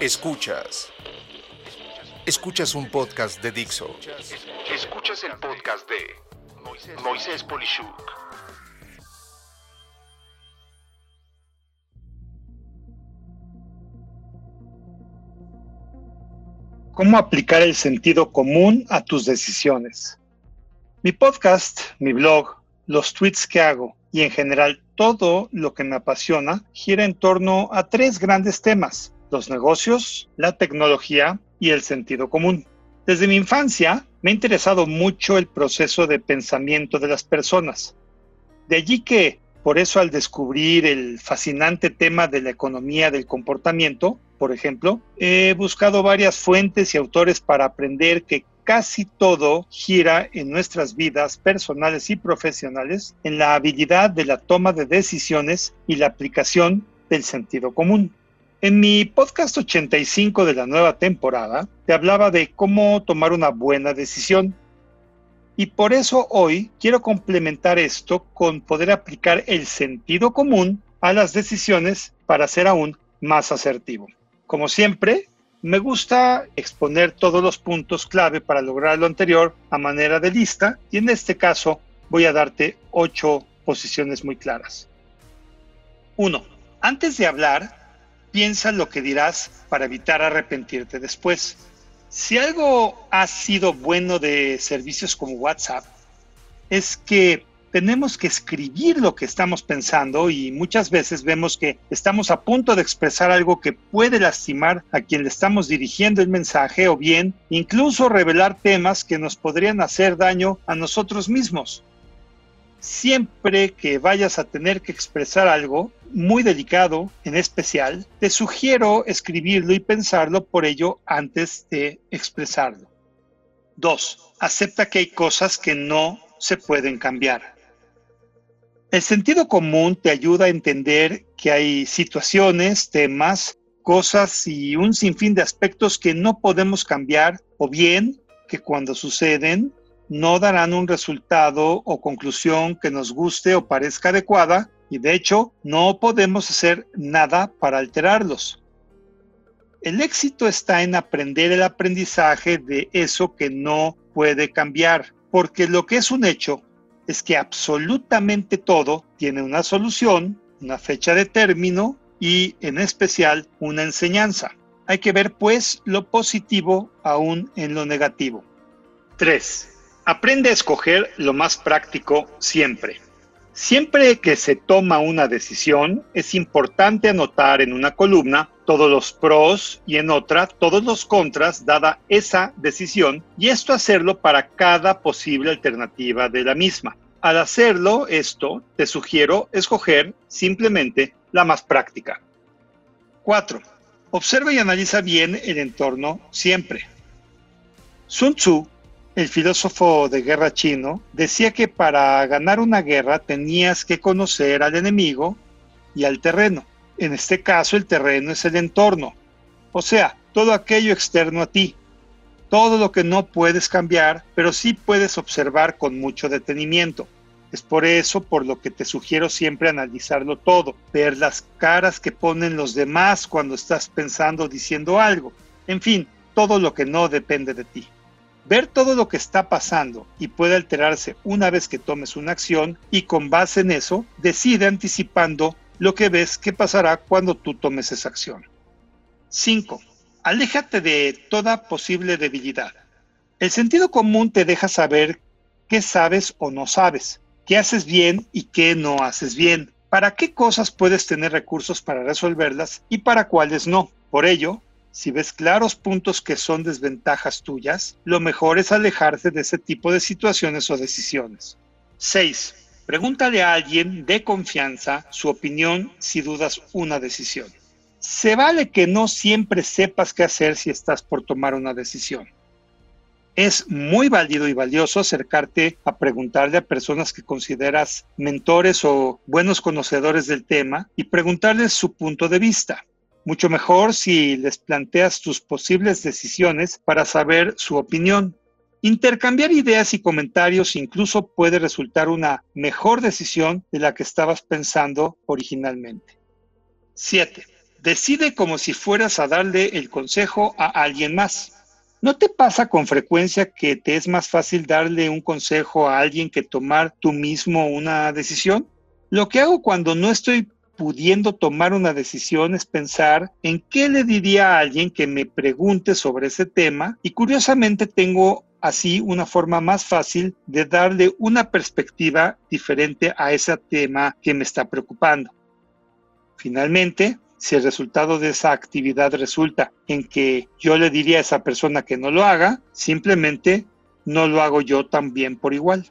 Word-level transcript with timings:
Escuchas. 0.00 0.92
Escuchas 2.26 2.74
un 2.74 2.90
podcast 2.90 3.40
de 3.40 3.52
Dixo. 3.52 3.94
Escuchas 4.74 5.22
el 5.22 5.38
podcast 5.38 5.88
de 5.88 6.96
Moisés 7.04 7.44
Polishuk. 7.44 7.86
¿Cómo 16.94 17.16
aplicar 17.16 17.62
el 17.62 17.76
sentido 17.76 18.32
común 18.32 18.84
a 18.88 19.04
tus 19.04 19.26
decisiones? 19.26 20.18
Mi 21.02 21.12
podcast, 21.12 21.82
mi 22.00 22.12
blog, 22.12 22.56
los 22.86 23.14
tweets 23.14 23.46
que 23.46 23.60
hago 23.60 23.94
y 24.10 24.22
en 24.22 24.32
general 24.32 24.82
todo 24.96 25.48
lo 25.52 25.72
que 25.72 25.84
me 25.84 25.94
apasiona 25.94 26.64
gira 26.72 27.04
en 27.04 27.14
torno 27.14 27.68
a 27.70 27.88
tres 27.88 28.18
grandes 28.18 28.60
temas, 28.60 29.12
los 29.30 29.50
negocios, 29.50 30.28
la 30.36 30.56
tecnología 30.56 31.38
y 31.58 31.70
el 31.70 31.82
sentido 31.82 32.28
común. 32.28 32.66
Desde 33.06 33.28
mi 33.28 33.36
infancia 33.36 34.06
me 34.22 34.30
ha 34.30 34.34
interesado 34.34 34.86
mucho 34.86 35.38
el 35.38 35.46
proceso 35.46 36.06
de 36.06 36.18
pensamiento 36.18 36.98
de 36.98 37.08
las 37.08 37.22
personas. 37.22 37.94
De 38.68 38.76
allí 38.76 39.00
que, 39.00 39.38
por 39.62 39.78
eso 39.78 40.00
al 40.00 40.10
descubrir 40.10 40.86
el 40.86 41.20
fascinante 41.20 41.90
tema 41.90 42.26
de 42.26 42.42
la 42.42 42.50
economía 42.50 43.10
del 43.10 43.26
comportamiento, 43.26 44.18
por 44.38 44.52
ejemplo, 44.52 45.00
he 45.16 45.54
buscado 45.56 46.02
varias 46.02 46.36
fuentes 46.36 46.94
y 46.94 46.98
autores 46.98 47.40
para 47.40 47.64
aprender 47.64 48.24
que 48.24 48.44
casi 48.64 49.04
todo 49.04 49.66
gira 49.70 50.28
en 50.32 50.50
nuestras 50.50 50.96
vidas 50.96 51.38
personales 51.38 52.10
y 52.10 52.16
profesionales 52.16 53.14
en 53.22 53.38
la 53.38 53.54
habilidad 53.54 54.10
de 54.10 54.24
la 54.24 54.38
toma 54.38 54.72
de 54.72 54.86
decisiones 54.86 55.74
y 55.86 55.96
la 55.96 56.08
aplicación 56.08 56.84
del 57.08 57.22
sentido 57.22 57.72
común. 57.72 58.12
En 58.66 58.80
mi 58.80 59.04
podcast 59.04 59.56
85 59.58 60.44
de 60.44 60.54
la 60.54 60.66
nueva 60.66 60.98
temporada 60.98 61.68
te 61.86 61.92
hablaba 61.92 62.32
de 62.32 62.50
cómo 62.50 63.00
tomar 63.04 63.32
una 63.32 63.50
buena 63.50 63.94
decisión. 63.94 64.56
Y 65.56 65.66
por 65.66 65.92
eso 65.92 66.26
hoy 66.30 66.72
quiero 66.80 67.00
complementar 67.00 67.78
esto 67.78 68.24
con 68.34 68.60
poder 68.60 68.90
aplicar 68.90 69.44
el 69.46 69.66
sentido 69.66 70.32
común 70.32 70.82
a 71.00 71.12
las 71.12 71.32
decisiones 71.32 72.12
para 72.26 72.48
ser 72.48 72.66
aún 72.66 72.98
más 73.20 73.52
asertivo. 73.52 74.08
Como 74.48 74.66
siempre, 74.66 75.28
me 75.62 75.78
gusta 75.78 76.46
exponer 76.56 77.12
todos 77.12 77.44
los 77.44 77.58
puntos 77.58 78.04
clave 78.04 78.40
para 78.40 78.62
lograr 78.62 78.98
lo 78.98 79.06
anterior 79.06 79.54
a 79.70 79.78
manera 79.78 80.18
de 80.18 80.32
lista 80.32 80.76
y 80.90 80.96
en 80.96 81.08
este 81.08 81.36
caso 81.36 81.80
voy 82.08 82.24
a 82.24 82.32
darte 82.32 82.76
ocho 82.90 83.46
posiciones 83.64 84.24
muy 84.24 84.34
claras. 84.34 84.88
1. 86.16 86.44
Antes 86.80 87.16
de 87.16 87.28
hablar, 87.28 87.85
piensa 88.36 88.70
lo 88.70 88.90
que 88.90 89.00
dirás 89.00 89.50
para 89.70 89.86
evitar 89.86 90.20
arrepentirte 90.20 91.00
después. 91.00 91.56
Si 92.10 92.36
algo 92.36 93.08
ha 93.10 93.26
sido 93.26 93.72
bueno 93.72 94.18
de 94.18 94.58
servicios 94.60 95.16
como 95.16 95.32
WhatsApp, 95.36 95.86
es 96.68 96.98
que 96.98 97.46
tenemos 97.72 98.18
que 98.18 98.26
escribir 98.26 98.98
lo 98.98 99.14
que 99.14 99.24
estamos 99.24 99.62
pensando 99.62 100.28
y 100.28 100.52
muchas 100.52 100.90
veces 100.90 101.22
vemos 101.22 101.56
que 101.56 101.78
estamos 101.88 102.30
a 102.30 102.42
punto 102.42 102.76
de 102.76 102.82
expresar 102.82 103.30
algo 103.30 103.58
que 103.62 103.72
puede 103.72 104.20
lastimar 104.20 104.84
a 104.92 105.00
quien 105.00 105.22
le 105.22 105.28
estamos 105.28 105.66
dirigiendo 105.66 106.20
el 106.20 106.28
mensaje 106.28 106.88
o 106.88 106.96
bien 106.98 107.32
incluso 107.48 108.10
revelar 108.10 108.58
temas 108.60 109.02
que 109.02 109.18
nos 109.18 109.36
podrían 109.36 109.80
hacer 109.80 110.18
daño 110.18 110.58
a 110.66 110.74
nosotros 110.74 111.30
mismos. 111.30 111.82
Siempre 112.86 113.72
que 113.72 113.98
vayas 113.98 114.38
a 114.38 114.44
tener 114.44 114.80
que 114.80 114.92
expresar 114.92 115.48
algo 115.48 115.90
muy 116.12 116.44
delicado, 116.44 117.10
en 117.24 117.34
especial, 117.34 118.06
te 118.20 118.30
sugiero 118.30 119.04
escribirlo 119.06 119.74
y 119.74 119.80
pensarlo 119.80 120.44
por 120.44 120.64
ello 120.64 121.00
antes 121.04 121.66
de 121.68 122.00
expresarlo. 122.12 122.88
2. 123.74 124.34
Acepta 124.38 124.86
que 124.88 125.00
hay 125.00 125.06
cosas 125.08 125.58
que 125.58 125.74
no 125.74 126.20
se 126.38 126.58
pueden 126.58 126.96
cambiar. 126.96 127.56
El 128.92 129.02
sentido 129.02 129.48
común 129.48 129.96
te 129.96 130.10
ayuda 130.10 130.44
a 130.44 130.50
entender 130.50 131.26
que 131.36 131.50
hay 131.50 131.86
situaciones, 131.86 132.88
temas, 132.88 133.58
cosas 133.82 134.46
y 134.46 134.76
un 134.76 134.94
sinfín 134.94 135.34
de 135.34 135.42
aspectos 135.42 135.98
que 135.98 136.14
no 136.14 136.38
podemos 136.38 136.84
cambiar 136.84 137.40
o 137.58 137.68
bien 137.68 138.22
que 138.46 138.60
cuando 138.60 138.94
suceden 138.94 139.74
no 140.08 140.38
darán 140.38 140.72
un 140.72 140.86
resultado 140.86 141.82
o 141.84 142.00
conclusión 142.00 142.78
que 142.80 142.90
nos 142.90 143.12
guste 143.12 143.54
o 143.54 143.66
parezca 143.66 144.10
adecuada 144.10 144.70
y 144.88 144.98
de 144.98 145.14
hecho 145.14 145.52
no 145.62 145.98
podemos 145.98 146.50
hacer 146.50 146.86
nada 146.94 147.52
para 147.58 147.78
alterarlos. 147.78 148.62
El 149.82 150.00
éxito 150.00 150.48
está 150.48 150.82
en 150.82 150.94
aprender 150.94 151.52
el 151.52 151.62
aprendizaje 151.62 152.58
de 152.58 152.88
eso 152.92 153.36
que 153.36 153.50
no 153.50 153.96
puede 154.14 154.50
cambiar, 154.50 155.14
porque 155.30 155.68
lo 155.68 155.86
que 155.86 155.96
es 155.96 156.10
un 156.10 156.24
hecho 156.24 156.62
es 157.06 157.22
que 157.22 157.36
absolutamente 157.36 158.58
todo 158.58 159.04
tiene 159.16 159.42
una 159.42 159.62
solución, 159.62 160.40
una 160.60 160.78
fecha 160.78 161.14
de 161.14 161.26
término 161.26 161.96
y 162.18 162.56
en 162.60 162.78
especial 162.78 163.48
una 163.60 163.82
enseñanza. 163.82 164.52
Hay 164.86 164.98
que 164.98 165.12
ver 165.12 165.34
pues 165.34 165.82
lo 165.84 166.10
positivo 166.10 166.90
aún 167.02 167.50
en 167.56 167.74
lo 167.74 167.86
negativo. 167.86 168.44
3. 169.18 169.75
Aprende 170.08 170.50
a 170.50 170.52
escoger 170.52 171.10
lo 171.16 171.32
más 171.32 171.56
práctico 171.56 172.30
siempre. 172.38 173.00
Siempre 173.52 174.20
que 174.20 174.36
se 174.36 174.54
toma 174.54 175.00
una 175.00 175.26
decisión, 175.26 176.04
es 176.14 176.32
importante 176.36 177.08
anotar 177.08 177.60
en 177.60 177.72
una 177.72 177.90
columna 177.90 178.48
todos 178.66 178.88
los 178.88 179.12
pros 179.12 179.82
y 179.84 179.96
en 179.96 180.10
otra 180.10 180.46
todos 180.46 180.84
los 180.84 181.04
contras 181.06 181.66
dada 181.66 181.98
esa 182.08 182.52
decisión 182.56 183.24
y 183.36 183.48
esto 183.48 183.72
hacerlo 183.72 184.18
para 184.18 184.46
cada 184.46 185.00
posible 185.00 185.50
alternativa 185.50 186.28
de 186.28 186.44
la 186.44 186.54
misma. 186.54 186.96
Al 187.20 187.38
hacerlo 187.38 188.06
esto, 188.06 188.62
te 188.76 188.86
sugiero 188.86 189.48
escoger 189.50 190.14
simplemente 190.28 191.14
la 191.32 191.44
más 191.44 191.62
práctica. 191.62 192.20
4. 193.24 193.60
Observa 194.12 194.52
y 194.52 194.60
analiza 194.60 195.00
bien 195.00 195.40
el 195.42 195.58
entorno 195.58 196.20
siempre. 196.30 196.86
Sun 198.06 198.36
Tzu, 198.36 198.68
el 199.16 199.28
filósofo 199.28 200.10
de 200.10 200.20
guerra 200.20 200.52
chino, 200.52 201.00
decía 201.14 201.50
que 201.50 201.68
para 201.68 202.24
ganar 202.26 202.60
una 202.60 202.82
guerra 202.82 203.18
tenías 203.18 203.86
que 203.86 203.98
conocer 203.98 204.62
al 204.62 204.76
enemigo 204.76 205.38
y 205.94 206.04
al 206.04 206.20
terreno. 206.20 206.66
En 206.98 207.14
este 207.14 207.42
caso, 207.42 207.78
el 207.78 207.86
terreno 207.86 208.30
es 208.30 208.44
el 208.44 208.56
entorno, 208.56 209.14
o 209.72 209.80
sea, 209.80 210.16
todo 210.34 210.52
aquello 210.52 210.92
externo 210.92 211.40
a 211.40 211.46
ti, 211.46 211.74
todo 212.50 212.76
lo 212.76 212.92
que 212.92 213.04
no 213.04 213.24
puedes 213.24 213.70
cambiar, 213.70 214.22
pero 214.34 214.52
sí 214.52 214.74
puedes 214.74 215.16
observar 215.16 215.78
con 215.78 215.98
mucho 215.98 216.28
detenimiento. 216.28 217.08
Es 217.52 217.62
por 217.62 217.86
eso 217.86 218.22
por 218.22 218.44
lo 218.44 218.60
que 218.60 218.70
te 218.70 218.84
sugiero 218.84 219.30
siempre 219.30 219.70
analizarlo 219.70 220.36
todo, 220.36 220.76
ver 220.92 221.16
las 221.16 221.42
caras 221.56 222.00
que 222.00 222.12
ponen 222.12 222.56
los 222.56 222.74
demás 222.74 223.26
cuando 223.26 223.54
estás 223.54 223.88
pensando 223.88 224.44
o 224.44 224.48
diciendo 224.48 225.00
algo, 225.00 225.32
en 225.66 225.80
fin, 225.80 226.06
todo 226.34 226.58
lo 226.58 226.74
que 226.74 226.84
no 226.84 227.08
depende 227.08 227.54
de 227.54 227.64
ti. 227.64 227.88
Ver 228.48 228.68
todo 228.68 228.94
lo 228.94 229.08
que 229.08 229.16
está 229.16 229.48
pasando 229.48 230.06
y 230.18 230.28
puede 230.28 230.54
alterarse 230.54 231.16
una 231.24 231.50
vez 231.50 231.66
que 231.66 231.80
tomes 231.80 232.14
una 232.14 232.32
acción 232.32 232.78
y 232.90 233.02
con 233.02 233.28
base 233.28 233.60
en 233.60 233.72
eso 233.72 234.06
decide 234.18 234.66
anticipando 234.66 235.56
lo 235.78 235.94
que 235.94 236.08
ves 236.08 236.38
que 236.38 236.52
pasará 236.52 236.96
cuando 236.96 237.36
tú 237.36 237.54
tomes 237.54 237.90
esa 237.90 238.08
acción. 238.08 238.46
5. 239.30 239.80
Aléjate 240.22 240.80
de 240.80 241.18
toda 241.28 241.68
posible 241.68 242.16
debilidad. 242.16 242.72
El 243.38 243.50
sentido 243.50 243.90
común 243.90 244.30
te 244.30 244.44
deja 244.44 244.68
saber 244.68 245.20
qué 245.68 245.82
sabes 245.82 246.34
o 246.38 246.50
no 246.50 246.66
sabes, 246.66 247.20
qué 247.44 247.58
haces 247.58 247.84
bien 247.84 248.26
y 248.32 248.44
qué 248.44 248.74
no 248.76 249.02
haces 249.02 249.34
bien, 249.34 249.72
para 249.88 250.14
qué 250.14 250.32
cosas 250.32 250.70
puedes 250.70 251.06
tener 251.06 251.32
recursos 251.32 251.82
para 251.82 252.04
resolverlas 252.04 252.82
y 252.88 252.98
para 252.98 253.28
cuáles 253.28 253.66
no. 253.66 253.90
Por 254.10 254.24
ello, 254.24 254.62
si 254.96 255.10
ves 255.10 255.34
claros 255.34 255.74
puntos 255.74 256.22
que 256.22 256.36
son 256.36 256.62
desventajas 256.62 257.42
tuyas, 257.42 257.98
lo 258.06 258.18
mejor 258.18 258.58
es 258.58 258.72
alejarse 258.72 259.30
de 259.30 259.42
ese 259.42 259.58
tipo 259.58 259.92
de 259.92 260.00
situaciones 260.00 260.70
o 260.70 260.78
decisiones. 260.78 261.58
6. 261.98 262.54
Pregúntale 262.86 263.42
a 263.42 263.52
alguien 263.52 264.06
de 264.06 264.24
confianza 264.24 265.06
su 265.10 265.28
opinión 265.28 265.92
si 265.98 266.22
dudas 266.22 266.62
una 266.72 266.98
decisión. 266.98 267.46
Se 267.98 268.36
vale 268.36 268.70
que 268.70 268.86
no 268.86 269.06
siempre 269.06 269.62
sepas 269.62 270.14
qué 270.14 270.24
hacer 270.24 270.56
si 270.56 270.70
estás 270.70 271.02
por 271.02 271.22
tomar 271.22 271.52
una 271.52 271.74
decisión. 271.74 272.26
Es 273.34 273.68
muy 273.68 274.08
válido 274.08 274.48
y 274.48 274.54
valioso 274.54 275.00
acercarte 275.00 275.76
a 275.84 275.98
preguntarle 275.98 276.56
a 276.56 276.66
personas 276.66 277.12
que 277.12 277.22
consideras 277.22 278.06
mentores 278.16 278.82
o 278.82 279.20
buenos 279.26 279.60
conocedores 279.60 280.26
del 280.26 280.46
tema 280.46 280.88
y 280.96 281.04
preguntarles 281.04 281.74
su 281.74 281.92
punto 281.92 282.30
de 282.30 282.38
vista. 282.38 282.86
Mucho 283.26 283.48
mejor 283.48 283.92
si 283.92 284.36
les 284.36 284.56
planteas 284.56 285.20
tus 285.20 285.40
posibles 285.40 286.04
decisiones 286.04 286.80
para 286.84 287.04
saber 287.04 287.54
su 287.56 287.74
opinión. 287.74 288.38
Intercambiar 288.82 289.50
ideas 289.50 289.94
y 289.94 289.98
comentarios 289.98 290.76
incluso 290.76 291.26
puede 291.26 291.58
resultar 291.58 292.08
una 292.08 292.44
mejor 292.54 293.00
decisión 293.00 293.64
de 293.72 293.80
la 293.80 293.94
que 293.94 294.04
estabas 294.04 294.42
pensando 294.42 295.18
originalmente. 295.26 296.20
7. 296.94 297.44
Decide 297.82 298.32
como 298.32 298.58
si 298.58 298.72
fueras 298.72 299.18
a 299.18 299.26
darle 299.26 299.70
el 299.72 299.90
consejo 299.90 300.54
a 300.56 300.66
alguien 300.66 301.16
más. 301.16 301.52
¿No 302.00 302.16
te 302.16 302.28
pasa 302.28 302.68
con 302.68 302.86
frecuencia 302.86 303.50
que 303.50 303.74
te 303.74 303.96
es 303.96 304.06
más 304.06 304.28
fácil 304.28 304.66
darle 304.66 305.10
un 305.10 305.20
consejo 305.20 305.88
a 305.88 305.98
alguien 305.98 306.30
que 306.30 306.44
tomar 306.44 306.94
tú 307.00 307.12
mismo 307.12 307.66
una 307.66 308.12
decisión? 308.12 308.68
Lo 309.10 309.28
que 309.28 309.40
hago 309.40 309.62
cuando 309.62 309.96
no 309.96 310.12
estoy 310.12 310.46
pudiendo 310.76 311.34
tomar 311.34 311.72
una 311.72 311.92
decisión 311.92 312.54
es 312.54 312.66
pensar 312.66 313.32
en 313.42 313.60
qué 313.70 313.88
le 313.88 314.04
diría 314.04 314.56
a 314.56 314.60
alguien 314.60 314.90
que 314.90 315.06
me 315.06 315.26
pregunte 315.26 315.94
sobre 315.94 316.28
ese 316.28 316.46
tema 316.46 316.98
y 317.02 317.10
curiosamente 317.10 317.86
tengo 317.86 318.44
así 318.60 319.00
una 319.00 319.26
forma 319.26 319.60
más 319.60 319.84
fácil 319.84 320.34
de 320.46 320.64
darle 320.64 321.14
una 321.18 321.50
perspectiva 321.50 322.38
diferente 322.50 323.14
a 323.16 323.32
ese 323.32 323.56
tema 323.56 324.16
que 324.20 324.34
me 324.34 324.44
está 324.44 324.64
preocupando. 324.68 325.30
Finalmente, 326.36 327.18
si 327.38 327.54
el 327.54 327.62
resultado 327.62 328.18
de 328.18 328.30
esa 328.30 328.52
actividad 328.52 329.14
resulta 329.14 329.72
en 329.86 330.04
que 330.04 330.48
yo 330.58 330.76
le 330.76 330.90
diría 330.90 331.18
a 331.18 331.20
esa 331.20 331.42
persona 331.42 331.82
que 331.82 331.96
no 331.96 332.10
lo 332.10 332.24
haga, 332.24 332.60
simplemente 332.72 333.66
no 334.04 334.26
lo 334.26 334.42
hago 334.42 334.60
yo 334.60 334.86
también 334.86 335.36
por 335.36 335.54
igual. 335.54 335.90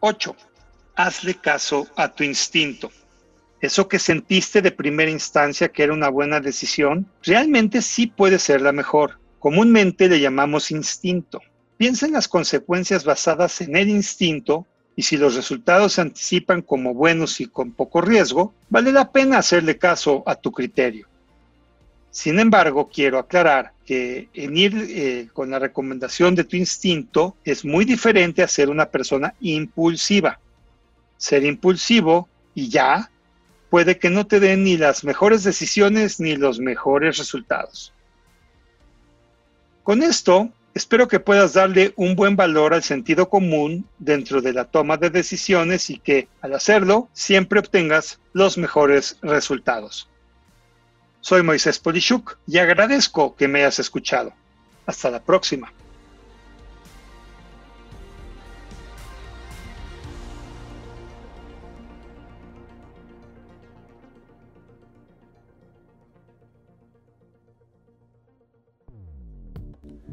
8. 0.00 0.36
Hazle 0.96 1.34
caso 1.34 1.86
a 1.94 2.08
tu 2.08 2.24
instinto. 2.24 2.90
Eso 3.60 3.88
que 3.88 3.98
sentiste 3.98 4.62
de 4.62 4.72
primera 4.72 5.10
instancia 5.10 5.68
que 5.68 5.82
era 5.82 5.92
una 5.92 6.08
buena 6.08 6.40
decisión, 6.40 7.06
realmente 7.22 7.82
sí 7.82 8.06
puede 8.06 8.38
ser 8.38 8.62
la 8.62 8.72
mejor. 8.72 9.18
Comúnmente 9.38 10.08
le 10.08 10.20
llamamos 10.20 10.70
instinto. 10.70 11.40
Piensa 11.76 12.06
en 12.06 12.12
las 12.12 12.28
consecuencias 12.28 13.04
basadas 13.04 13.60
en 13.60 13.76
el 13.76 13.88
instinto 13.88 14.66
y 14.96 15.02
si 15.02 15.18
los 15.18 15.34
resultados 15.34 15.92
se 15.92 16.00
anticipan 16.00 16.62
como 16.62 16.94
buenos 16.94 17.40
y 17.40 17.46
con 17.46 17.72
poco 17.72 18.00
riesgo, 18.00 18.54
vale 18.70 18.92
la 18.92 19.12
pena 19.12 19.38
hacerle 19.38 19.76
caso 19.76 20.22
a 20.26 20.34
tu 20.34 20.50
criterio. 20.50 21.06
Sin 22.10 22.40
embargo, 22.40 22.88
quiero 22.88 23.18
aclarar 23.18 23.72
que 23.84 24.30
en 24.32 24.56
ir 24.56 24.74
eh, 24.88 25.28
con 25.34 25.50
la 25.50 25.58
recomendación 25.58 26.34
de 26.34 26.44
tu 26.44 26.56
instinto 26.56 27.36
es 27.44 27.62
muy 27.62 27.84
diferente 27.84 28.42
a 28.42 28.48
ser 28.48 28.70
una 28.70 28.86
persona 28.86 29.34
impulsiva. 29.40 30.40
Ser 31.16 31.44
impulsivo 31.44 32.28
y 32.54 32.68
ya 32.68 33.10
puede 33.70 33.98
que 33.98 34.10
no 34.10 34.26
te 34.26 34.40
den 34.40 34.64
ni 34.64 34.76
las 34.76 35.04
mejores 35.04 35.44
decisiones 35.44 36.20
ni 36.20 36.36
los 36.36 36.58
mejores 36.58 37.18
resultados. 37.18 37.92
Con 39.82 40.02
esto 40.02 40.50
Espero 40.76 41.08
que 41.08 41.20
puedas 41.20 41.54
darle 41.54 41.94
un 41.96 42.16
buen 42.16 42.36
valor 42.36 42.74
al 42.74 42.82
sentido 42.82 43.30
común 43.30 43.88
dentro 43.98 44.42
de 44.42 44.52
la 44.52 44.66
toma 44.66 44.98
de 44.98 45.08
decisiones 45.08 45.88
y 45.88 45.98
que, 45.98 46.28
al 46.42 46.52
hacerlo, 46.52 47.08
siempre 47.14 47.60
obtengas 47.60 48.20
los 48.34 48.58
mejores 48.58 49.16
resultados. 49.22 50.06
Soy 51.22 51.42
Moisés 51.42 51.78
Polishuk 51.78 52.36
y 52.46 52.58
agradezco 52.58 53.36
que 53.36 53.48
me 53.48 53.60
hayas 53.60 53.78
escuchado. 53.78 54.34
Hasta 54.84 55.10
la 55.10 55.22
próxima. 55.22 55.72